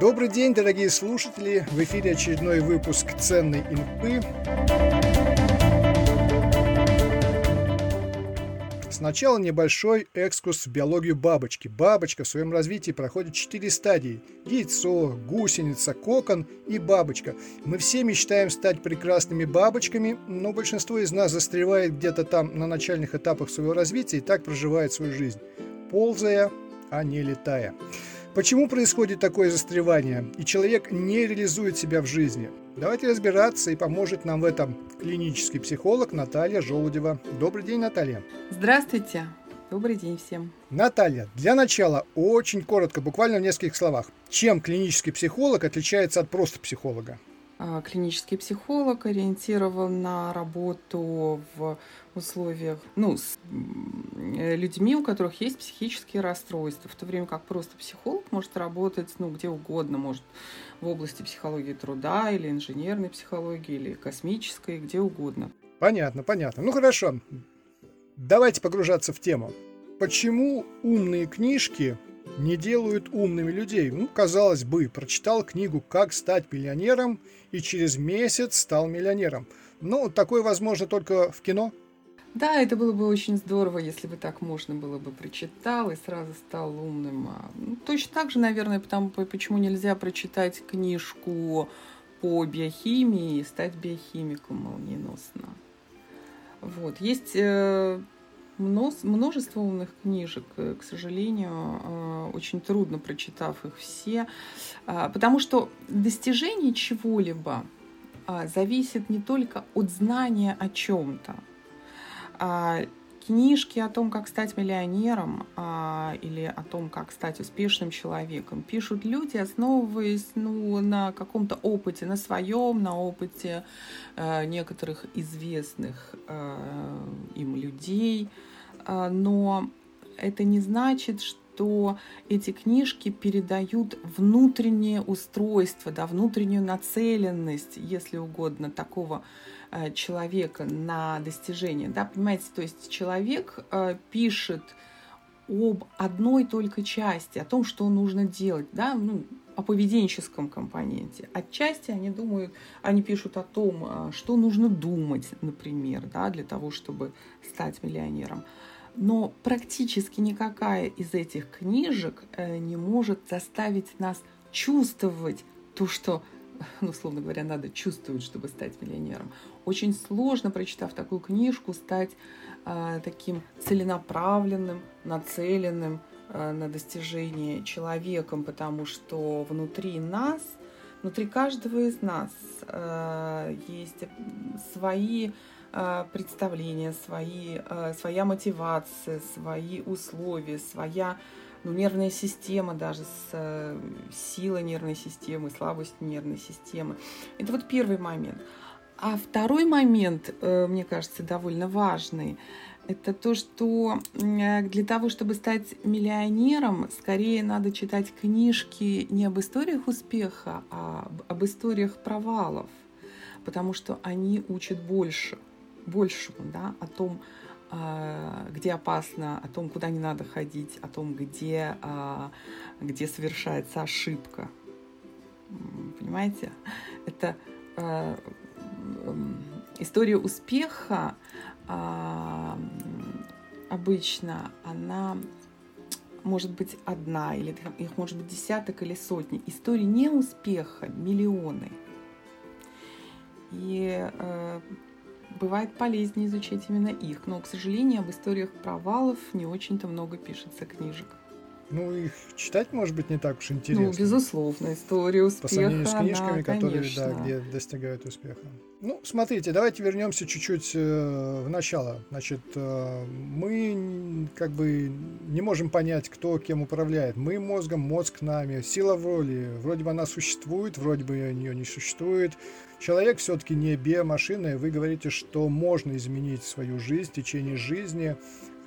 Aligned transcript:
Добрый 0.00 0.28
день, 0.28 0.54
дорогие 0.54 0.88
слушатели! 0.88 1.66
В 1.70 1.84
эфире 1.84 2.12
очередной 2.12 2.60
выпуск 2.60 3.08
«Ценной 3.18 3.60
инфы». 3.70 4.22
Сначала 8.88 9.36
небольшой 9.36 10.08
экскурс 10.14 10.64
в 10.64 10.70
биологию 10.70 11.16
бабочки. 11.16 11.68
Бабочка 11.68 12.24
в 12.24 12.28
своем 12.28 12.50
развитии 12.50 12.92
проходит 12.92 13.34
четыре 13.34 13.68
стадии. 13.68 14.22
Яйцо, 14.46 15.18
гусеница, 15.28 15.92
кокон 15.92 16.46
и 16.66 16.78
бабочка. 16.78 17.34
Мы 17.66 17.76
все 17.76 18.02
мечтаем 18.02 18.48
стать 18.48 18.82
прекрасными 18.82 19.44
бабочками, 19.44 20.18
но 20.26 20.54
большинство 20.54 20.98
из 20.98 21.12
нас 21.12 21.30
застревает 21.30 21.98
где-то 21.98 22.24
там 22.24 22.58
на 22.58 22.66
начальных 22.66 23.14
этапах 23.14 23.50
своего 23.50 23.74
развития 23.74 24.16
и 24.16 24.22
так 24.22 24.44
проживает 24.44 24.94
свою 24.94 25.12
жизнь, 25.12 25.40
ползая, 25.90 26.50
а 26.88 27.04
не 27.04 27.20
летая. 27.20 27.74
Почему 28.34 28.68
происходит 28.68 29.18
такое 29.18 29.50
застревание, 29.50 30.24
и 30.38 30.44
человек 30.44 30.92
не 30.92 31.26
реализует 31.26 31.76
себя 31.76 32.00
в 32.00 32.06
жизни? 32.06 32.48
Давайте 32.76 33.08
разбираться, 33.08 33.72
и 33.72 33.76
поможет 33.76 34.24
нам 34.24 34.40
в 34.40 34.44
этом 34.44 34.78
клинический 35.00 35.58
психолог 35.58 36.12
Наталья 36.12 36.60
Желудева. 36.60 37.20
Добрый 37.40 37.64
день, 37.64 37.80
Наталья. 37.80 38.22
Здравствуйте. 38.50 39.26
Добрый 39.68 39.96
день 39.96 40.16
всем. 40.16 40.52
Наталья, 40.70 41.28
для 41.34 41.56
начала 41.56 42.06
очень 42.14 42.62
коротко, 42.62 43.00
буквально 43.00 43.38
в 43.38 43.42
нескольких 43.42 43.74
словах. 43.74 44.06
Чем 44.28 44.60
клинический 44.60 45.12
психолог 45.12 45.64
отличается 45.64 46.20
от 46.20 46.30
просто 46.30 46.60
психолога? 46.60 47.18
А, 47.62 47.82
клинический 47.82 48.38
психолог 48.38 49.04
ориентирован 49.04 50.00
на 50.00 50.32
работу 50.32 51.42
в 51.56 51.78
условиях, 52.14 52.78
ну, 52.96 53.18
с 53.18 53.38
людьми, 54.16 54.96
у 54.96 55.04
которых 55.04 55.42
есть 55.42 55.58
психические 55.58 56.22
расстройства, 56.22 56.88
в 56.88 56.94
то 56.94 57.04
время 57.04 57.26
как 57.26 57.44
просто 57.44 57.76
психолог 57.76 58.24
может 58.32 58.56
работать, 58.56 59.14
ну, 59.18 59.28
где 59.28 59.50
угодно, 59.50 59.98
может 59.98 60.22
в 60.80 60.88
области 60.88 61.20
психологии 61.20 61.74
труда 61.74 62.30
или 62.30 62.48
инженерной 62.48 63.10
психологии 63.10 63.74
или 63.74 63.92
космической, 63.92 64.78
где 64.78 64.98
угодно. 64.98 65.52
Понятно, 65.80 66.22
понятно. 66.22 66.62
Ну 66.62 66.72
хорошо, 66.72 67.20
давайте 68.16 68.62
погружаться 68.62 69.12
в 69.12 69.20
тему. 69.20 69.52
Почему 69.98 70.64
умные 70.82 71.26
книжки 71.26 71.98
не 72.38 72.56
делают 72.56 73.08
умными 73.12 73.50
людей. 73.50 73.90
Ну, 73.90 74.08
казалось 74.08 74.64
бы, 74.64 74.88
прочитал 74.88 75.44
книгу 75.44 75.80
«Как 75.80 76.12
стать 76.12 76.52
миллионером» 76.52 77.20
и 77.50 77.60
через 77.60 77.96
месяц 77.96 78.56
стал 78.56 78.86
миллионером. 78.86 79.46
Но 79.80 80.08
такое 80.08 80.42
возможно 80.42 80.86
только 80.86 81.30
в 81.32 81.40
кино. 81.40 81.72
Да, 82.34 82.60
это 82.60 82.76
было 82.76 82.92
бы 82.92 83.08
очень 83.08 83.36
здорово, 83.36 83.78
если 83.78 84.06
бы 84.06 84.16
так 84.16 84.40
можно 84.40 84.74
было 84.74 84.98
бы 84.98 85.10
прочитал 85.10 85.90
и 85.90 85.96
сразу 85.96 86.32
стал 86.34 86.70
умным. 86.70 87.28
А, 87.28 87.50
ну, 87.56 87.76
точно 87.84 88.14
так 88.14 88.30
же, 88.30 88.38
наверное, 88.38 88.78
потому 88.78 89.10
почему 89.10 89.58
нельзя 89.58 89.96
прочитать 89.96 90.64
книжку 90.64 91.68
по 92.20 92.44
биохимии 92.44 93.38
и 93.38 93.44
стать 93.44 93.74
биохимиком 93.74 94.58
молниеносно. 94.58 95.48
Вот. 96.60 97.00
Есть 97.00 97.32
э, 97.34 98.00
множество 98.60 99.60
умных 99.60 99.88
книжек, 100.02 100.44
э, 100.56 100.74
к 100.78 100.82
сожалению, 100.82 101.80
э, 101.82 102.30
очень 102.34 102.60
трудно 102.60 102.98
прочитав 102.98 103.64
их 103.64 103.76
все, 103.78 104.26
а, 104.86 105.08
потому 105.08 105.38
что 105.40 105.68
достижение 105.88 106.72
чего-либо 106.72 107.64
а, 108.26 108.46
зависит 108.46 109.10
не 109.10 109.20
только 109.20 109.64
от 109.74 109.90
знания 109.90 110.56
о 110.60 110.68
чем-то. 110.68 111.34
А, 112.38 112.80
книжки 113.26 113.78
о 113.78 113.88
том, 113.88 114.10
как 114.10 114.28
стать 114.28 114.56
миллионером 114.56 115.46
или 116.22 116.52
о 116.56 116.64
том, 116.64 116.88
как 116.88 117.12
стать 117.12 117.38
успешным 117.38 117.90
человеком, 117.90 118.62
пишут 118.62 119.04
люди, 119.04 119.36
основываясь 119.36 120.30
ну, 120.34 120.80
на 120.80 121.12
каком-то 121.12 121.56
опыте, 121.62 122.06
на 122.06 122.16
своем, 122.16 122.82
на 122.82 122.98
опыте 122.98 123.64
э, 124.16 124.46
некоторых 124.46 125.04
известных 125.14 126.14
им 127.36 127.56
людей– 127.56 128.28
но 129.10 129.70
это 130.16 130.44
не 130.44 130.60
значит, 130.60 131.20
что 131.20 131.98
эти 132.28 132.52
книжки 132.52 133.10
передают 133.10 133.98
внутреннее 134.16 135.02
устройство, 135.02 135.92
да, 135.92 136.06
внутреннюю 136.06 136.62
нацеленность, 136.62 137.76
если 137.76 138.16
угодно, 138.16 138.70
такого 138.70 139.22
э, 139.70 139.92
человека 139.92 140.64
на 140.64 141.20
достижение. 141.20 141.88
Да, 141.88 142.04
понимаете, 142.06 142.44
то 142.54 142.62
есть 142.62 142.90
человек 142.90 143.64
э, 143.70 143.96
пишет 144.10 144.62
об 145.48 145.84
одной 145.98 146.44
только 146.44 146.82
части, 146.82 147.38
о 147.38 147.44
том, 147.44 147.64
что 147.64 147.88
нужно 147.88 148.24
делать, 148.24 148.68
да, 148.72 148.94
ну, 148.94 149.24
о 149.56 149.62
поведенческом 149.62 150.48
компоненте. 150.48 151.28
Отчасти 151.34 151.90
они 151.90 152.10
думают, 152.10 152.52
они 152.82 153.02
пишут 153.02 153.36
о 153.36 153.42
том, 153.42 153.84
э, 153.84 154.12
что 154.12 154.36
нужно 154.36 154.68
думать, 154.68 155.28
например, 155.40 156.02
да, 156.12 156.30
для 156.30 156.44
того, 156.44 156.70
чтобы 156.70 157.12
стать 157.42 157.82
миллионером. 157.82 158.44
Но 158.96 159.32
практически 159.42 160.20
никакая 160.20 160.86
из 160.86 161.14
этих 161.14 161.50
книжек 161.50 162.22
э, 162.36 162.58
не 162.58 162.76
может 162.76 163.20
заставить 163.28 163.98
нас 163.98 164.22
чувствовать 164.52 165.44
то, 165.74 165.86
что, 165.86 166.22
ну, 166.80 166.90
условно 166.90 167.20
говоря, 167.20 167.44
надо 167.44 167.70
чувствовать, 167.70 168.22
чтобы 168.22 168.48
стать 168.48 168.80
миллионером. 168.82 169.32
Очень 169.64 169.94
сложно, 169.94 170.50
прочитав 170.50 170.94
такую 170.94 171.20
книжку, 171.20 171.72
стать 171.72 172.10
э, 172.64 173.00
таким 173.04 173.42
целенаправленным, 173.60 174.80
нацеленным 175.04 176.00
э, 176.28 176.52
на 176.52 176.68
достижение 176.68 177.62
человеком, 177.64 178.44
потому 178.44 178.86
что 178.86 179.46
внутри 179.48 180.00
нас, 180.00 180.42
внутри 181.02 181.26
каждого 181.26 181.78
из 181.78 182.02
нас 182.02 182.30
э, 182.66 183.56
есть 183.68 184.04
свои 184.72 185.30
представления, 186.12 186.92
свои, 186.92 187.58
э, 187.64 187.94
своя 187.98 188.24
мотивация, 188.24 189.20
свои 189.34 189.82
условия, 189.82 190.58
своя 190.58 191.16
ну, 191.62 191.72
нервная 191.72 192.10
система 192.10 192.74
даже, 192.74 193.02
с, 193.02 193.28
э, 193.32 193.78
сила 194.12 194.58
нервной 194.58 194.96
системы, 194.96 195.50
слабость 195.50 195.94
нервной 196.00 196.38
системы. 196.38 196.96
Это 197.38 197.52
вот 197.52 197.68
первый 197.68 197.98
момент. 197.98 198.40
А 198.98 199.16
второй 199.16 199.64
момент, 199.64 200.34
мне 200.42 200.84
кажется, 200.84 201.22
довольно 201.22 201.68
важный, 201.68 202.36
это 202.86 203.14
то, 203.14 203.34
что 203.34 203.98
для 204.12 204.84
того, 204.84 205.08
чтобы 205.08 205.32
стать 205.34 205.82
миллионером, 205.84 206.86
скорее 206.90 207.42
надо 207.42 207.72
читать 207.72 208.12
книжки 208.20 209.06
не 209.08 209.24
об 209.24 209.38
историях 209.38 209.88
успеха, 209.88 210.64
а 210.70 211.10
об 211.28 211.44
историях 211.44 211.94
провалов, 212.02 212.68
потому 213.46 213.72
что 213.72 213.98
они 214.02 214.44
учат 214.48 214.82
больше– 214.82 215.38
большему, 215.86 216.50
да, 216.52 216.74
о 216.80 216.86
том, 216.86 217.20
а, 217.70 218.48
где 218.50 218.72
опасно, 218.72 219.38
о 219.38 219.48
том, 219.48 219.68
куда 219.68 219.90
не 219.90 219.98
надо 219.98 220.24
ходить, 220.24 220.78
о 220.82 220.88
том, 220.88 221.14
где, 221.14 221.76
а, 221.82 222.32
где 222.80 223.06
совершается 223.06 223.82
ошибка. 223.82 224.48
Понимаете? 225.98 226.50
Это 227.06 227.36
а, 227.76 228.18
история 229.78 230.16
успеха 230.16 231.16
обычно 233.68 234.50
она 234.64 235.16
может 236.24 236.50
быть 236.50 236.76
одна, 236.84 237.34
или 237.34 237.54
их 237.78 237.96
может 237.96 238.18
быть 238.18 238.26
десяток 238.26 238.82
или 238.82 238.94
сотни. 238.94 239.40
Истории 239.46 239.84
неуспеха 239.84 240.88
миллионы. 240.88 241.70
И 243.52 244.10
э, 244.12 244.60
бывает 245.38 245.72
полезнее 245.74 246.26
изучать 246.26 246.64
именно 246.68 246.88
их. 246.88 247.26
Но, 247.26 247.40
к 247.40 247.46
сожалению, 247.46 248.00
об 248.00 248.10
историях 248.10 248.50
провалов 248.62 249.18
не 249.32 249.46
очень-то 249.46 249.86
много 249.86 250.16
пишется 250.16 250.66
книжек. 250.66 251.06
Ну, 251.70 251.92
их 251.92 252.12
читать, 252.34 252.72
может 252.72 252.96
быть, 252.96 253.10
не 253.10 253.18
так 253.18 253.38
уж 253.38 253.50
интересно. 253.52 253.86
Ну, 253.86 253.92
безусловно, 253.92 254.72
история 254.72 255.22
успеха. 255.22 255.42
По 255.42 255.54
сравнению 255.54 255.86
с 255.86 255.94
книжками, 255.94 256.42
да, 256.42 256.54
которые, 256.54 256.90
да, 256.96 257.12
где 257.12 257.40
достигают 257.40 258.04
успеха. 258.06 258.40
Ну, 258.82 258.98
смотрите, 259.04 259.52
давайте 259.52 259.82
вернемся 259.82 260.26
чуть-чуть 260.26 260.72
э, 260.74 261.42
в 261.44 261.50
начало. 261.50 262.02
Значит, 262.08 262.40
э, 262.54 263.04
мы 263.04 264.26
как 264.34 264.52
бы 264.52 264.90
не 265.28 265.42
можем 265.42 265.68
понять, 265.68 266.08
кто 266.08 266.38
кем 266.38 266.62
управляет. 266.62 267.14
Мы 267.14 267.38
мозгом, 267.38 267.80
мозг 267.80 268.22
нами. 268.22 268.62
Сила 268.62 268.96
воли, 268.96 269.50
вроде 269.58 269.84
бы 269.84 269.90
она 269.90 270.06
существует, 270.06 270.78
вроде 270.78 271.04
бы 271.04 271.16
ее 271.16 271.54
не 271.54 271.64
существует. 271.64 272.32
Человек 272.78 273.18
все-таки 273.18 273.54
не 273.54 273.76
биомашина, 273.76 274.46
и 274.46 274.56
вы 274.56 274.70
говорите, 274.70 275.10
что 275.10 275.50
можно 275.50 275.94
изменить 275.98 276.42
свою 276.42 276.78
жизнь, 276.78 277.12
течение 277.12 277.56
жизни, 277.56 278.16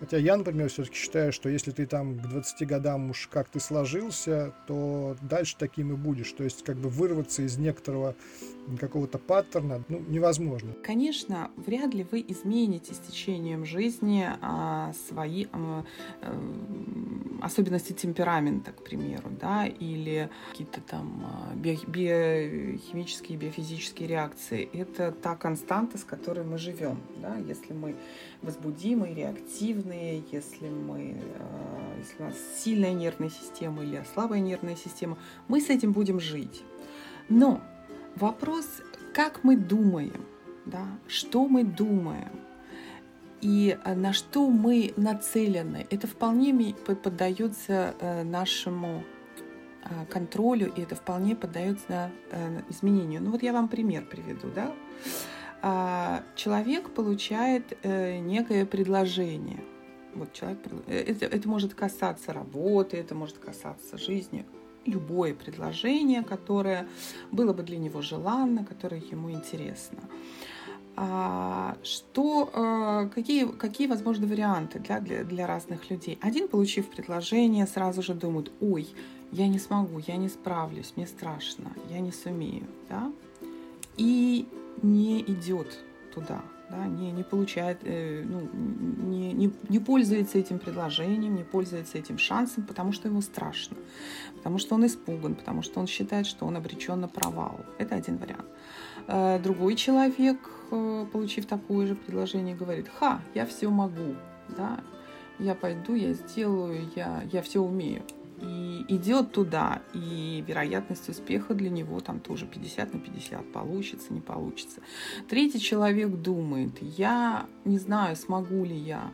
Хотя 0.04 0.18
я, 0.18 0.36
например, 0.36 0.68
все-таки 0.68 0.98
считаю, 0.98 1.32
что 1.32 1.48
если 1.48 1.72
ты 1.72 1.86
там 1.86 2.20
к 2.20 2.28
20 2.28 2.68
годам 2.68 3.12
уж 3.12 3.30
как 3.32 3.48
ты 3.48 3.62
сложился, 3.62 4.54
то 4.68 5.16
дальше 5.22 5.56
таким 5.58 5.94
и 5.94 5.96
будешь. 5.96 6.30
То 6.34 6.44
есть 6.44 6.62
как 6.66 6.76
бы 6.76 6.90
вырваться 6.90 7.42
из 7.44 7.58
некоторого 7.58 8.14
какого-то 8.80 9.18
паттерна 9.18 9.84
ну, 9.90 10.00
невозможно. 10.08 10.74
Конечно, 10.84 11.52
вряд 11.56 11.94
ли 11.94 12.06
вы 12.10 12.24
измените 12.28 12.94
с 12.94 13.00
течением 13.00 13.66
жизни 13.66 14.28
а, 14.42 14.94
свои 15.08 15.48
а, 15.52 15.86
а, 16.22 16.34
особенности 17.42 17.94
темперамента, 17.94 18.72
к 18.72 18.84
примеру, 18.84 19.30
да, 19.40 19.66
или 19.66 20.30
какие-то 20.52 20.82
там 20.82 21.26
а, 21.26 21.56
биохимические, 21.56 23.38
биофизические 23.38 24.08
реакции. 24.08 24.70
Это 24.74 25.12
та 25.12 25.36
константа, 25.36 25.98
с 25.98 26.04
которой 26.04 26.46
мы 26.46 26.58
живем. 26.58 27.02
Да? 27.18 27.36
Если 27.38 27.74
мы 27.74 27.96
возбудимые, 28.42 29.14
реактивные, 29.14 30.24
если, 30.32 30.70
мы, 30.70 31.22
а, 31.40 31.98
если 32.00 32.24
у 32.24 32.26
нас 32.26 32.36
сильная 32.58 32.94
нервная 32.94 33.30
система 33.30 33.84
или 33.84 34.04
слабая 34.14 34.40
нервная 34.40 34.76
система, 34.76 35.18
мы 35.48 35.62
с 35.62 35.70
этим 35.70 35.92
будем 35.92 36.20
жить. 36.20 36.64
Но 37.30 37.62
вопрос, 38.16 38.66
как 39.14 39.44
мы 39.44 39.56
думаем, 39.56 40.26
да? 40.66 40.86
что 41.08 41.48
мы 41.48 41.64
думаем, 41.64 42.44
и 43.44 43.78
э, 43.84 43.94
на 43.94 44.14
что 44.14 44.50
мы 44.50 44.94
нацелены, 44.96 45.86
это 45.90 46.08
вполне 46.08 46.74
поддается 46.74 47.94
э, 48.00 48.24
нашему 48.24 49.04
э, 49.84 50.06
контролю, 50.10 50.72
и 50.74 50.82
это 50.82 50.96
вполне 50.96 51.36
поддается 51.36 52.10
изменению. 52.70 53.22
Ну 53.22 53.32
вот 53.32 53.44
я 53.44 53.52
вам 53.52 53.68
пример 53.68 54.06
приведу, 54.06 54.50
да. 54.56 54.72
А, 55.62 56.24
человек 56.36 56.90
получает 56.90 57.78
некое 57.84 58.66
предложение. 58.66 59.62
Вот 60.14 60.34
человек, 60.34 60.60
это, 60.88 61.26
это 61.26 61.50
может 61.50 61.74
касаться 61.74 62.34
работы, 62.34 62.98
это 62.98 63.16
может 63.16 63.38
касаться 63.40 63.98
жизни, 63.98 64.46
любое 64.86 65.34
предложение, 65.34 66.24
которое 66.24 66.88
было 67.32 67.54
бы 67.54 67.64
для 67.64 67.78
него 67.78 68.02
желанно, 68.02 68.66
которое 68.66 69.02
ему 69.02 69.32
интересно. 69.32 70.00
А, 70.96 71.76
что, 71.84 72.52
а, 72.54 73.08
какие, 73.08 73.48
какие 73.48 73.88
возможны 73.88 74.28
варианты 74.28 74.80
для, 74.80 75.00
для, 75.00 75.24
для 75.24 75.48
разных 75.48 75.90
людей. 75.90 76.20
Один, 76.22 76.48
получив 76.48 76.88
предложение, 76.90 77.66
сразу 77.66 78.04
же 78.04 78.14
думает, 78.14 78.52
ой, 78.62 78.88
я 79.32 79.48
не 79.48 79.58
смогу, 79.58 80.00
я 80.06 80.18
не 80.18 80.30
справлюсь, 80.30 80.94
мне 80.96 81.08
страшно, 81.08 81.72
я 81.90 82.00
не 82.00 82.12
сумею, 82.12 82.68
да? 82.90 83.12
и 83.98 84.48
не 84.82 85.22
идет 85.22 85.80
туда, 86.14 86.42
да, 86.70 86.86
не, 86.86 87.12
не 87.12 87.24
получает, 87.24 87.80
э, 87.84 88.24
ну, 88.26 88.50
не, 88.54 89.34
не, 89.34 89.54
не 89.70 89.80
пользуется 89.80 90.38
этим 90.38 90.60
предложением, 90.60 91.36
не 91.36 91.44
пользуется 91.44 91.98
этим 91.98 92.18
шансом, 92.18 92.64
потому 92.64 92.92
что 92.92 93.08
ему 93.08 93.22
страшно, 93.22 93.78
потому 94.38 94.58
что 94.60 94.76
он 94.76 94.86
испуган, 94.86 95.36
потому 95.36 95.62
что 95.62 95.80
он 95.80 95.88
считает, 95.88 96.26
что 96.26 96.46
он 96.46 96.56
обречен 96.56 97.00
на 97.00 97.08
провал. 97.08 97.60
Это 97.78 97.96
один 97.96 98.18
вариант. 98.18 98.46
Э, 99.08 99.40
другой 99.40 99.76
человек, 99.76 100.38
э, 100.72 101.06
получив 101.12 101.46
такое 101.46 101.88
же 101.88 101.96
предложение, 101.96 102.56
говорит, 102.56 102.90
ха, 103.00 103.22
я 103.34 103.46
все 103.46 103.70
могу, 103.70 104.16
да, 104.58 104.80
я 105.40 105.56
пойду, 105.56 105.96
я 105.96 106.14
сделаю, 106.14 106.88
я, 106.96 107.24
я 107.32 107.42
все 107.42 107.60
умею. 107.60 108.04
И 108.42 108.86
идет 108.88 109.32
туда, 109.32 109.82
и 109.94 110.44
вероятность 110.48 111.10
успеха 111.10 111.54
для 111.54 111.70
него 111.70 112.00
там 112.00 112.20
тоже 112.20 112.46
50 112.46 112.94
на 112.94 113.00
50, 113.00 113.52
получится, 113.52 114.14
не 114.14 114.22
получится. 114.22 114.82
Третий 115.30 115.60
человек 115.60 116.10
думает, 116.10 116.82
я 116.82 117.48
не 117.66 117.78
знаю, 117.78 118.16
смогу 118.16 118.66
ли 118.66 118.76
я, 118.76 119.12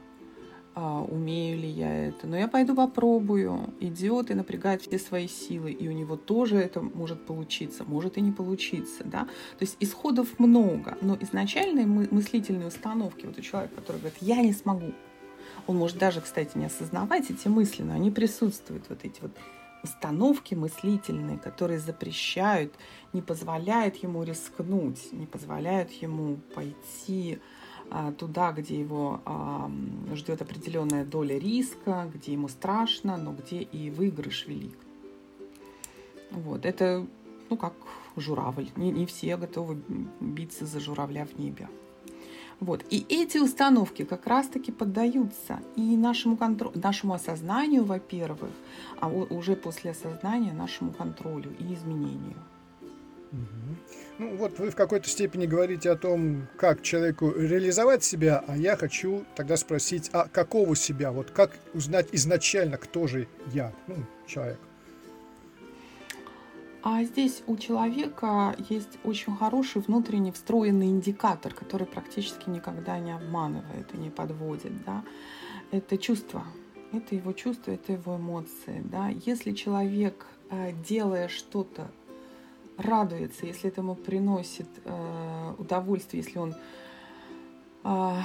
а, 0.82 1.02
умею 1.02 1.60
ли 1.60 1.68
я 1.68 2.08
это, 2.08 2.26
но 2.26 2.38
я 2.38 2.48
пойду 2.48 2.74
попробую. 2.74 3.74
Идет 3.80 4.32
и 4.32 4.34
напрягает 4.34 4.82
все 4.82 4.98
свои 4.98 5.28
силы, 5.28 5.72
и 5.72 5.88
у 5.90 5.92
него 5.92 6.16
тоже 6.16 6.58
это 6.58 6.80
может 6.82 7.26
получиться, 7.26 7.84
может 7.84 8.18
и 8.18 8.22
не 8.22 8.32
получиться, 8.32 9.04
да. 9.04 9.26
То 9.58 9.62
есть 9.64 9.78
исходов 9.80 10.40
много, 10.40 10.98
но 11.02 11.18
изначальные 11.20 11.86
мыслительные 11.86 12.68
установки, 12.68 13.26
вот 13.26 13.38
у 13.38 13.42
человека, 13.42 13.76
который 13.76 13.98
говорит, 13.98 14.20
я 14.22 14.42
не 14.42 14.54
смогу, 14.54 14.94
он 15.70 15.78
может 15.78 16.00
даже, 16.00 16.20
кстати, 16.20 16.58
не 16.58 16.66
осознавать 16.66 17.30
эти 17.30 17.48
мысли, 17.48 17.84
но 17.84 17.94
они 17.94 18.10
присутствуют, 18.10 18.86
вот 18.90 19.06
эти 19.06 19.22
вот 19.22 19.32
установки 19.84 20.56
мыслительные, 20.56 21.38
которые 21.38 21.78
запрещают, 21.78 22.74
не 23.14 23.22
позволяют 23.22 23.96
ему 23.98 24.24
рискнуть, 24.24 25.14
не 25.14 25.28
позволяют 25.28 25.92
ему 25.92 26.38
пойти 26.56 27.38
а, 27.92 28.12
туда, 28.14 28.52
где 28.52 28.80
его 28.80 29.22
ждет 30.16 30.42
определенная 30.42 31.06
доля 31.06 31.38
риска, 31.38 32.10
где 32.12 32.34
ему 32.34 32.48
страшно, 32.48 33.16
но 33.18 33.32
где 33.32 33.62
и 33.62 33.92
выигрыш 33.92 34.48
велик. 34.48 34.78
Вот, 36.32 36.66
это, 36.66 37.06
ну, 37.52 37.58
как 37.58 37.76
журавль. 38.16 38.70
Не, 38.76 38.90
не 38.90 39.06
все 39.06 39.38
готовы 39.38 39.80
биться 40.20 40.66
за 40.66 40.80
журавля 40.80 41.28
в 41.28 41.38
небе. 41.38 41.70
Вот. 42.60 42.84
И 42.90 43.06
эти 43.10 43.38
установки 43.38 44.04
как 44.04 44.28
раз-таки 44.28 44.72
поддаются 44.72 45.60
и 45.76 45.96
нашему, 45.96 46.36
контролю, 46.36 46.78
нашему 46.78 47.14
осознанию, 47.14 47.86
во-первых, 47.86 48.52
а 49.00 49.08
уже 49.08 49.56
после 49.56 49.92
осознания 49.92 50.54
нашему 50.54 50.92
контролю 50.92 51.56
и 51.58 51.74
изменению. 51.74 52.36
Ну 54.18 54.36
вот 54.36 54.58
вы 54.60 54.72
в 54.72 54.76
какой-то 54.76 55.08
степени 55.08 55.46
говорите 55.46 55.92
о 55.92 55.96
том, 55.96 56.48
как 56.58 56.82
человеку 56.82 57.32
реализовать 57.32 58.04
себя, 58.04 58.44
а 58.48 58.58
я 58.58 58.76
хочу 58.76 59.24
тогда 59.36 59.56
спросить, 59.56 60.10
а 60.14 60.28
какого 60.28 60.76
себя? 60.76 61.12
Вот 61.12 61.32
как 61.32 61.52
узнать 61.74 62.08
изначально, 62.12 62.78
кто 62.78 63.08
же 63.08 63.28
я, 63.54 63.72
ну, 63.88 63.96
человек? 64.28 64.60
А 66.82 67.04
здесь 67.04 67.44
у 67.48 67.58
человека 67.58 68.56
есть 68.70 69.00
очень 69.04 69.36
хороший 69.36 69.82
внутренний 69.82 70.32
встроенный 70.32 70.88
индикатор, 70.88 71.54
который 71.54 71.86
практически 71.86 72.50
никогда 72.50 73.00
не 73.00 73.12
обманывает 73.12 73.94
и 73.94 73.98
не 73.98 74.10
подводит. 74.10 74.72
Да? 74.86 75.04
Это 75.72 75.98
чувство. 75.98 76.44
Это 76.94 77.16
его 77.16 77.34
чувства, 77.34 77.72
это 77.72 77.94
его 77.94 78.16
эмоции. 78.16 78.82
Да? 78.86 79.10
Если 79.10 79.52
человек, 79.52 80.26
э, 80.50 80.72
делая 80.88 81.28
что-то 81.28 81.92
радуется, 82.78 83.46
если 83.46 83.70
это 83.70 83.82
ему 83.82 83.96
приносит 83.96 84.70
э, 84.86 85.54
удовольствие, 85.58 86.24
если 86.24 86.40
он 86.40 86.56
э, 87.84 88.22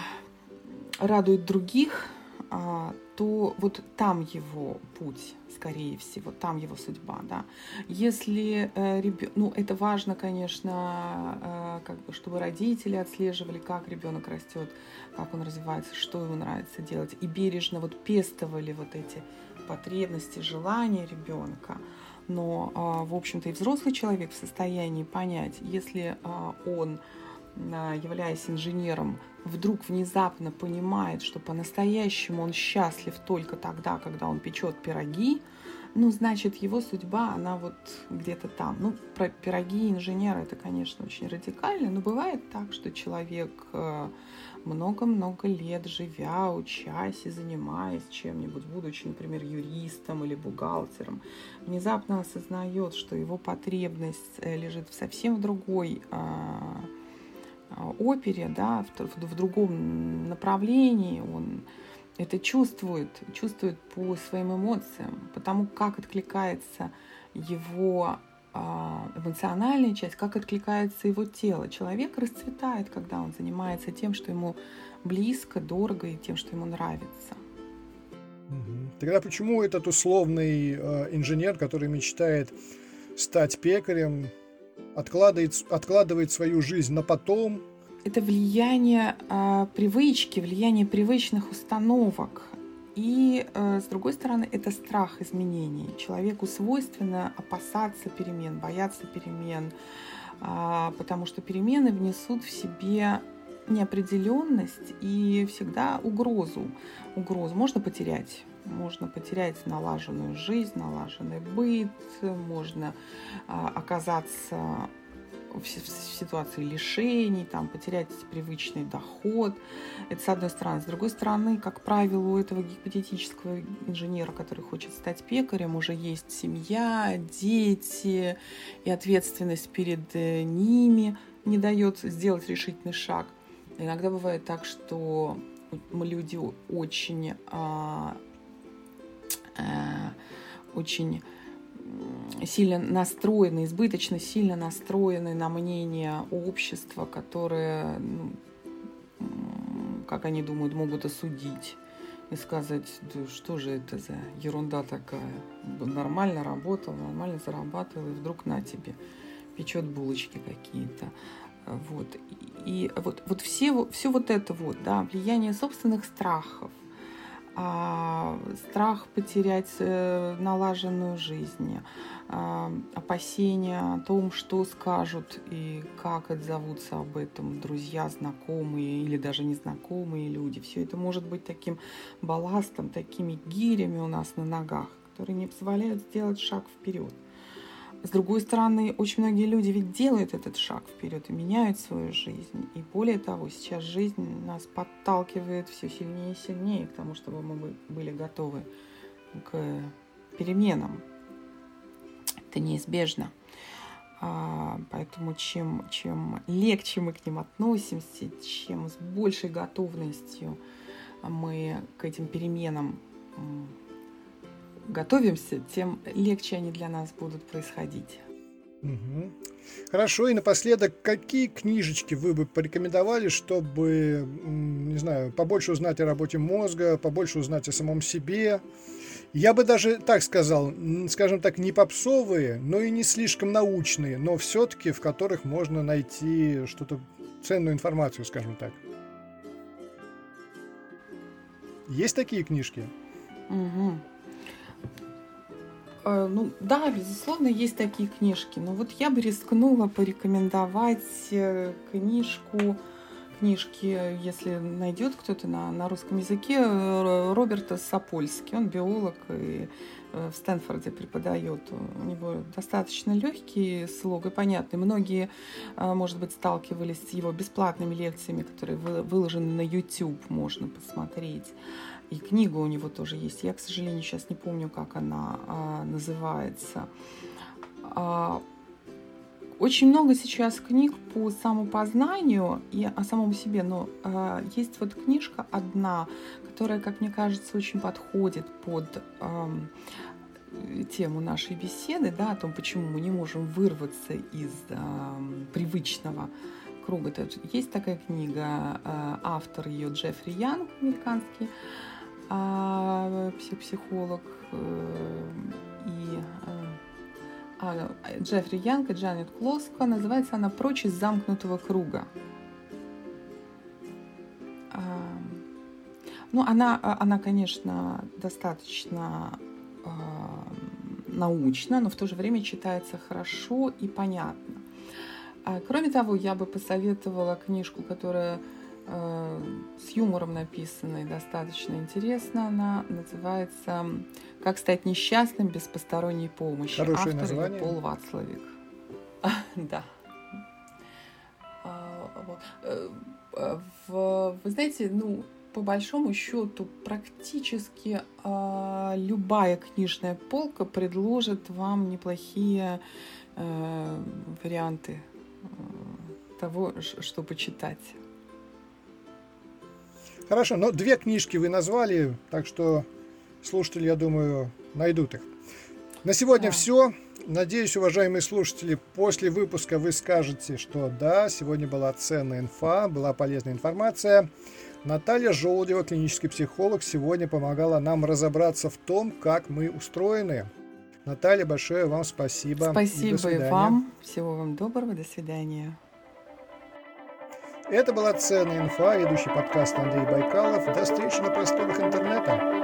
радует 1.00 1.44
других, 1.44 2.08
то 2.50 3.54
вот 3.58 3.82
там 3.96 4.20
его 4.20 4.78
путь, 4.98 5.34
скорее 5.54 5.96
всего, 5.98 6.32
там 6.32 6.56
его 6.56 6.76
судьба, 6.76 7.20
да. 7.22 7.44
Если 7.88 8.70
э, 8.74 9.00
ребенок, 9.00 9.32
ну 9.36 9.52
это 9.54 9.74
важно, 9.74 10.14
конечно, 10.14 11.38
э, 11.42 11.86
как 11.86 11.96
бы, 12.04 12.12
чтобы 12.12 12.38
родители 12.38 12.96
отслеживали, 12.96 13.58
как 13.58 13.88
ребенок 13.88 14.28
растет, 14.28 14.70
как 15.16 15.32
он 15.32 15.42
развивается, 15.42 15.94
что 15.94 16.24
ему 16.24 16.34
нравится 16.34 16.82
делать, 16.82 17.16
и 17.20 17.26
бережно 17.26 17.80
вот 17.80 18.02
пестовали 18.02 18.72
вот 18.72 18.94
эти 18.94 19.22
потребности, 19.68 20.40
желания 20.40 21.06
ребенка 21.06 21.78
но, 22.28 22.72
а, 22.74 23.04
в 23.04 23.14
общем-то, 23.14 23.48
и 23.48 23.52
взрослый 23.52 23.92
человек 23.92 24.32
в 24.32 24.34
состоянии 24.34 25.04
понять, 25.04 25.54
если 25.60 26.16
а, 26.22 26.54
он, 26.66 26.98
а, 26.98 27.23
являясь 27.56 28.48
инженером, 28.48 29.18
вдруг 29.44 29.88
внезапно 29.88 30.50
понимает, 30.50 31.22
что 31.22 31.38
по-настоящему 31.38 32.42
он 32.42 32.52
счастлив 32.52 33.14
только 33.26 33.56
тогда, 33.56 33.98
когда 33.98 34.28
он 34.28 34.40
печет 34.40 34.82
пироги, 34.82 35.40
ну, 35.94 36.10
значит, 36.10 36.56
его 36.56 36.80
судьба, 36.80 37.34
она 37.34 37.56
вот 37.56 37.76
где-то 38.10 38.48
там. 38.48 38.76
Ну, 38.80 38.94
про 39.14 39.28
пироги 39.28 39.90
инженера 39.90 40.38
это, 40.38 40.56
конечно, 40.56 41.04
очень 41.04 41.28
радикально, 41.28 41.88
но 41.90 42.00
бывает 42.00 42.50
так, 42.50 42.72
что 42.72 42.90
человек 42.90 43.52
много-много 44.64 45.46
лет 45.48 45.86
живя, 45.86 46.50
учась 46.50 47.26
и 47.26 47.30
занимаясь 47.30 48.06
чем-нибудь, 48.10 48.64
будучи, 48.64 49.06
например, 49.06 49.44
юристом 49.44 50.24
или 50.24 50.34
бухгалтером, 50.34 51.22
внезапно 51.66 52.20
осознает, 52.20 52.94
что 52.94 53.16
его 53.16 53.36
потребность 53.36 54.38
э, 54.38 54.56
лежит 54.56 54.88
в 54.88 54.94
совсем 54.94 55.40
другой 55.40 56.02
а, 56.10 56.80
а, 56.82 56.84
опере, 57.98 58.52
да, 58.54 58.84
в, 58.96 59.00
в, 59.00 59.24
в 59.24 59.34
другом 59.34 60.28
направлении, 60.28 61.20
он 61.20 61.62
это 62.16 62.38
чувствует, 62.38 63.08
чувствует 63.32 63.78
по 63.94 64.16
своим 64.16 64.54
эмоциям, 64.54 65.30
потому 65.34 65.66
как 65.66 65.98
откликается 65.98 66.92
его 67.34 68.18
а, 68.52 69.10
эмоциональная 69.16 69.94
часть, 69.94 70.14
как 70.14 70.36
откликается 70.36 71.08
его 71.08 71.24
тело. 71.24 71.68
Человек 71.68 72.16
расцветает, 72.16 72.88
когда 72.88 73.20
он 73.20 73.32
занимается 73.36 73.90
тем, 73.90 74.14
что 74.14 74.30
ему 74.30 74.54
близко, 75.02 75.60
дорого 75.60 76.06
и 76.06 76.16
тем, 76.16 76.36
что 76.36 76.54
ему 76.54 76.66
нравится. 76.66 77.34
Тогда 79.00 79.20
почему 79.20 79.62
этот 79.62 79.88
условный 79.88 80.74
э, 80.74 81.08
инженер, 81.10 81.58
который 81.58 81.88
мечтает 81.88 82.52
стать 83.16 83.58
пекарем, 83.60 84.28
откладывает, 84.94 85.64
откладывает 85.70 86.30
свою 86.30 86.62
жизнь 86.62 86.92
на 86.92 87.02
потом? 87.02 87.62
Это 88.04 88.20
влияние 88.20 89.16
э, 89.30 89.66
привычки, 89.74 90.40
влияние 90.40 90.86
привычных 90.86 91.50
установок. 91.50 92.42
И, 92.96 93.46
э, 93.52 93.80
с 93.80 93.84
другой 93.84 94.12
стороны, 94.12 94.48
это 94.52 94.70
страх 94.70 95.20
изменений. 95.20 95.88
Человеку 95.98 96.46
свойственно 96.46 97.32
опасаться 97.36 98.08
перемен, 98.10 98.58
бояться 98.58 99.06
перемен, 99.06 99.72
э, 100.40 100.92
потому 100.98 101.26
что 101.26 101.40
перемены 101.40 101.92
внесут 101.92 102.44
в 102.44 102.50
себе 102.50 103.20
неопределенность 103.68 104.94
и 105.00 105.46
всегда 105.50 105.98
угрозу. 106.02 106.70
Угрозу 107.16 107.54
можно 107.54 107.80
потерять. 107.80 108.44
Можно 108.64 109.08
потерять 109.08 109.66
налаженную 109.66 110.36
жизнь, 110.36 110.72
налаженный 110.76 111.40
быт, 111.40 111.88
можно 112.22 112.94
а, 113.46 113.68
оказаться 113.68 114.88
в 115.54 115.66
ситуации 115.66 116.64
лишений, 116.64 117.44
там, 117.44 117.68
потерять 117.68 118.08
привычный 118.30 118.84
доход. 118.84 119.54
Это 120.08 120.20
с 120.20 120.28
одной 120.28 120.50
стороны. 120.50 120.80
С 120.80 120.84
другой 120.84 121.10
стороны, 121.10 121.58
как 121.58 121.82
правило, 121.82 122.20
у 122.20 122.38
этого 122.38 122.62
гипотетического 122.62 123.60
инженера, 123.86 124.32
который 124.32 124.62
хочет 124.62 124.92
стать 124.92 125.22
пекарем, 125.22 125.76
уже 125.76 125.94
есть 125.94 126.30
семья, 126.30 127.16
дети, 127.40 128.36
и 128.84 128.90
ответственность 128.90 129.70
перед 129.70 130.14
э, 130.14 130.42
ними 130.42 131.16
не 131.44 131.58
дает 131.58 131.98
сделать 131.98 132.48
решительный 132.48 132.92
шаг. 132.92 133.26
Иногда 133.78 134.10
бывает 134.10 134.44
так, 134.44 134.64
что 134.64 135.38
люди 135.92 136.38
очень, 136.68 137.34
а, 137.46 138.16
очень 140.74 141.22
сильно 142.44 142.78
настроены, 142.78 143.64
избыточно 143.64 144.18
сильно 144.18 144.56
настроены 144.56 145.34
на 145.34 145.48
мнение 145.48 146.22
общества, 146.30 147.04
которое, 147.04 147.98
ну, 147.98 148.32
как 150.08 150.24
они 150.24 150.42
думают, 150.42 150.74
могут 150.74 151.04
осудить 151.04 151.76
и 152.30 152.36
сказать, 152.36 153.00
да 153.14 153.26
что 153.26 153.58
же 153.58 153.70
это 153.70 153.98
за 153.98 154.16
ерунда 154.40 154.82
такая. 154.82 155.42
Нормально 155.80 156.42
работал, 156.42 156.94
нормально 156.94 157.38
зарабатывал, 157.44 158.08
и 158.08 158.12
вдруг 158.12 158.46
на 158.46 158.62
тебе 158.62 158.94
печет 159.56 159.84
булочки 159.84 160.38
какие-то. 160.38 161.10
Вот. 161.66 162.16
И, 162.66 162.86
и 162.86 162.90
вот, 162.96 163.22
вот 163.26 163.40
все, 163.40 163.86
все 163.90 164.10
вот 164.10 164.30
это 164.30 164.52
вот, 164.52 164.76
да, 164.84 165.06
влияние 165.12 165.52
собственных 165.52 166.04
страхов, 166.04 166.70
а, 167.56 168.38
страх 168.68 169.06
потерять 169.14 169.70
э, 169.78 170.36
налаженную 170.40 171.16
жизнь, 171.16 171.78
а, 172.28 172.72
опасения 172.94 173.78
о 173.78 174.00
том, 174.00 174.32
что 174.32 174.64
скажут 174.64 175.40
и 175.50 175.84
как 176.02 176.30
отзовутся 176.30 176.98
об 176.98 177.16
этом 177.16 177.60
друзья, 177.60 178.08
знакомые 178.08 179.02
или 179.02 179.16
даже 179.16 179.44
незнакомые 179.44 180.28
люди. 180.28 180.60
Все 180.60 180.82
это 180.82 180.96
может 180.96 181.26
быть 181.26 181.44
таким 181.44 181.78
балластом, 182.22 182.88
такими 182.88 183.38
гирями 183.46 183.98
у 183.98 184.08
нас 184.08 184.34
на 184.36 184.44
ногах, 184.44 184.88
которые 185.12 185.36
не 185.36 185.46
позволяют 185.46 186.00
сделать 186.00 186.40
шаг 186.40 186.64
вперед. 186.68 187.14
С 188.04 188.10
другой 188.10 188.42
стороны, 188.42 188.94
очень 188.98 189.22
многие 189.22 189.46
люди 189.46 189.70
ведь 189.70 189.92
делают 189.92 190.34
этот 190.34 190.58
шаг 190.58 190.84
вперед 190.86 191.30
и 191.30 191.32
меняют 191.32 191.80
свою 191.80 192.12
жизнь. 192.12 192.68
И 192.74 192.84
более 192.92 193.18
того, 193.18 193.48
сейчас 193.48 193.82
жизнь 193.82 194.44
нас 194.44 194.66
подталкивает 194.66 195.70
все 195.70 195.88
сильнее 195.88 196.32
и 196.32 196.36
сильнее 196.36 196.86
к 196.86 196.92
тому, 196.92 197.14
чтобы 197.14 197.40
мы 197.40 197.74
были 197.88 198.10
готовы 198.10 198.62
к 199.50 199.80
переменам. 200.36 201.00
Это 202.50 202.60
неизбежно. 202.60 203.30
А, 204.20 204.78
поэтому 204.90 205.32
чем, 205.32 205.88
чем 205.90 206.42
легче 206.46 207.00
мы 207.00 207.14
к 207.14 207.24
ним 207.24 207.38
относимся, 207.38 208.28
чем 208.42 208.90
с 208.90 208.96
большей 208.96 209.48
готовностью 209.48 210.58
мы 211.22 211.80
к 211.96 212.04
этим 212.04 212.26
переменам 212.26 212.98
готовимся, 214.88 215.60
тем 215.74 216.00
легче 216.14 216.56
они 216.56 216.70
для 216.70 216.88
нас 216.88 217.12
будут 217.18 217.44
происходить. 217.44 218.20
Угу. 218.82 219.32
Хорошо, 219.90 220.28
и 220.28 220.34
напоследок, 220.34 221.00
какие 221.00 221.46
книжечки 221.46 222.14
вы 222.14 222.34
бы 222.34 222.44
порекомендовали, 222.44 223.28
чтобы, 223.28 224.28
не 224.44 224.98
знаю, 224.98 225.32
побольше 225.32 225.72
узнать 225.72 226.00
о 226.00 226.04
работе 226.04 226.36
мозга, 226.36 226.98
побольше 226.98 227.38
узнать 227.38 227.66
о 227.68 227.72
самом 227.72 228.02
себе? 228.02 228.60
Я 229.32 229.54
бы 229.54 229.64
даже 229.64 229.98
так 229.98 230.22
сказал, 230.22 230.72
скажем 231.08 231.40
так, 231.40 231.58
не 231.58 231.72
попсовые, 231.72 232.56
но 232.56 232.80
и 232.80 232.90
не 232.90 233.02
слишком 233.04 233.52
научные, 233.52 234.18
но 234.18 234.36
все-таки 234.36 234.90
в 234.90 235.00
которых 235.00 235.44
можно 235.44 235.82
найти 235.82 236.66
что-то, 236.66 237.00
ценную 237.42 237.72
информацию, 237.72 238.24
скажем 238.26 238.54
так. 238.56 238.72
Есть 241.88 242.16
такие 242.16 242.42
книжки? 242.44 242.88
Угу. 243.48 243.98
Э, 246.04 246.26
ну 246.30 246.50
да, 246.60 246.90
безусловно, 246.90 247.48
есть 247.48 247.76
такие 247.76 248.08
книжки. 248.08 248.58
Но 248.58 248.72
вот 248.72 248.90
я 248.92 249.10
бы 249.10 249.20
рискнула 249.20 249.88
порекомендовать 249.88 251.28
э, 251.30 251.72
книжку, 251.90 252.76
книжки, 253.40 254.18
если 254.22 254.56
найдет 254.56 255.14
кто-то 255.16 255.48
на, 255.48 255.72
на 255.72 255.88
русском 255.88 256.18
языке, 256.18 256.58
э, 256.58 257.32
Роберта 257.32 257.76
Сапольски. 257.76 258.54
Он 258.54 258.68
биолог 258.68 259.14
и 259.28 259.68
в 260.12 260.32
Стэнфорде 260.32 260.92
преподает. 260.92 261.60
У 261.72 262.04
него 262.04 262.36
достаточно 262.54 263.10
легкий 263.10 263.88
слог 263.88 264.26
и 264.26 264.30
понятный. 264.30 264.78
Многие, 264.78 265.28
может 265.76 266.20
быть, 266.20 266.30
сталкивались 266.30 267.00
с 267.08 267.14
его 267.14 267.32
бесплатными 267.32 267.96
лекциями, 267.96 268.42
которые 268.42 268.76
выложены 268.76 269.56
на 269.56 269.66
YouTube, 269.66 270.30
можно 270.30 270.68
посмотреть. 270.68 271.52
И 272.10 272.16
книга 272.16 272.58
у 272.58 272.66
него 272.66 272.88
тоже 272.88 273.16
есть. 273.16 273.42
Я, 273.42 273.52
к 273.54 273.60
сожалению, 273.60 274.02
сейчас 274.02 274.28
не 274.30 274.36
помню, 274.36 274.68
как 274.68 274.96
она 274.96 275.40
а, 275.46 275.84
называется. 275.84 276.88
А, 277.82 278.42
очень 279.58 279.88
много 279.88 280.14
сейчас 280.14 280.60
книг 280.60 280.94
по 281.14 281.30
самопознанию 281.30 282.62
и 282.72 282.84
о 282.84 283.04
самом 283.04 283.32
себе, 283.32 283.62
но 283.62 283.88
а, 284.02 284.44
есть 284.56 284.80
вот 284.80 284.94
книжка 284.94 285.46
одна, 285.50 286.08
которая, 286.44 286.80
как 286.80 287.00
мне 287.00 287.10
кажется, 287.10 287.56
очень 287.56 287.80
подходит 287.80 288.46
под 288.62 289.02
а, 289.20 289.48
тему 290.96 291.20
нашей 291.20 291.56
беседы, 291.56 292.12
да, 292.16 292.32
о 292.32 292.36
том, 292.36 292.52
почему 292.52 292.88
мы 292.88 293.00
не 293.00 293.10
можем 293.10 293.46
вырваться 293.46 294.14
из 294.32 294.52
а, 294.70 295.18
привычного 295.52 296.28
круга. 296.84 297.12
Есть 297.52 297.70
такая 297.70 297.98
книга, 298.06 298.80
а, 298.84 299.20
автор 299.22 299.68
ее 299.68 299.88
Джеффри 299.88 300.32
Янг, 300.32 300.68
американский 300.80 301.48
а, 302.28 303.30
психолог 303.60 304.22
э, 304.52 305.30
и 305.86 306.18
э, 306.46 306.64
а, 307.60 307.90
Джеффри 308.20 308.58
Янг 308.58 308.90
и 308.90 308.94
Джанет 308.94 309.30
Клоско. 309.30 309.86
Называется 309.86 310.36
она 310.36 310.50
«Прочь 310.50 310.84
из 310.84 310.92
замкнутого 310.94 311.58
круга». 311.58 312.06
А, 314.72 314.80
ну, 316.32 316.42
она, 316.42 316.78
она, 316.82 317.18
конечно, 317.18 318.04
достаточно 318.16 319.38
а, 319.84 320.46
научна, 321.06 321.80
но 321.80 321.90
в 321.90 321.94
то 321.94 322.06
же 322.06 322.14
время 322.16 322.42
читается 322.42 322.98
хорошо 323.08 323.72
и 323.80 323.88
понятно. 323.88 324.54
А, 325.44 325.60
кроме 325.60 325.90
того, 325.90 326.16
я 326.16 326.34
бы 326.34 326.46
посоветовала 326.46 327.36
книжку, 327.36 327.82
которая 327.82 328.36
Э, 328.36 328.63
с 328.86 329.90
юмором 329.90 330.34
написанной, 330.34 331.04
достаточно 331.04 331.74
интересно. 331.74 332.48
Она 332.48 332.84
называется 332.88 333.86
«Как 334.42 334.58
стать 334.58 334.84
несчастным 334.84 335.48
без 335.48 335.62
посторонней 335.62 336.28
помощи». 336.28 336.76
Хорошее 336.76 337.14
Автор 337.14 337.14
название. 337.14 337.60
Пол 337.60 337.80
Вацлавик. 337.80 338.42
Да. 339.56 339.84
А, 341.64 342.38
э, 342.62 342.88
э, 343.32 343.58
вы 343.88 344.50
знаете, 344.50 344.90
ну, 344.92 345.24
по 345.54 345.62
большому 345.62 346.12
счету, 346.12 346.66
практически 346.84 348.02
э, 348.24 348.94
любая 348.96 349.56
книжная 349.56 350.16
полка 350.16 350.64
предложит 350.64 351.48
вам 351.48 351.90
неплохие 351.90 352.80
э, 353.36 354.02
варианты 354.42 355.00
э, 355.42 355.46
того, 356.40 356.74
что 356.80 357.22
почитать. 357.22 357.78
Хорошо, 360.28 360.56
но 360.56 360.70
две 360.70 360.96
книжки 360.96 361.36
вы 361.36 361.48
назвали, 361.48 362.16
так 362.30 362.46
что 362.46 362.84
слушатели, 363.42 363.86
я 363.86 363.96
думаю, 363.96 364.50
найдут 364.74 365.14
их. 365.14 365.20
На 366.02 366.12
сегодня 366.14 366.48
да. 366.48 366.52
все. 366.52 366.94
Надеюсь, 367.26 367.76
уважаемые 367.76 368.20
слушатели, 368.20 368.78
после 368.94 369.30
выпуска 369.30 369.78
вы 369.78 369.92
скажете, 369.92 370.58
что 370.58 370.90
да, 371.00 371.30
сегодня 371.30 371.66
была 371.66 371.92
ценная 371.94 372.40
инфа, 372.40 372.88
была 372.88 373.14
полезная 373.14 373.54
информация. 373.54 374.28
Наталья 374.84 375.32
Желудева, 375.32 375.84
клинический 375.84 376.28
психолог, 376.28 376.82
сегодня 376.82 377.26
помогала 377.26 377.78
нам 377.78 378.04
разобраться 378.04 378.68
в 378.68 378.76
том, 378.76 379.10
как 379.10 379.48
мы 379.48 379.70
устроены. 379.70 380.46
Наталья, 381.06 381.46
большое 381.46 381.86
вам 381.86 382.04
спасибо. 382.04 382.68
Спасибо 382.70 383.30
и, 383.30 383.34
и 383.36 383.50
вам. 383.50 383.92
Всего 384.02 384.36
вам 384.36 384.56
доброго. 384.56 384.94
До 384.94 385.04
свидания. 385.04 385.78
Это 387.70 387.94
была 387.94 388.12
«Ценная 388.12 388.60
инфа», 388.60 388.96
ведущий 388.96 389.30
подкаст 389.30 389.78
Андрей 389.78 390.04
Байкалов. 390.04 390.66
До 390.66 390.84
встречи 390.84 391.18
на 391.20 391.30
просторах 391.30 391.80
интернета. 391.80 392.63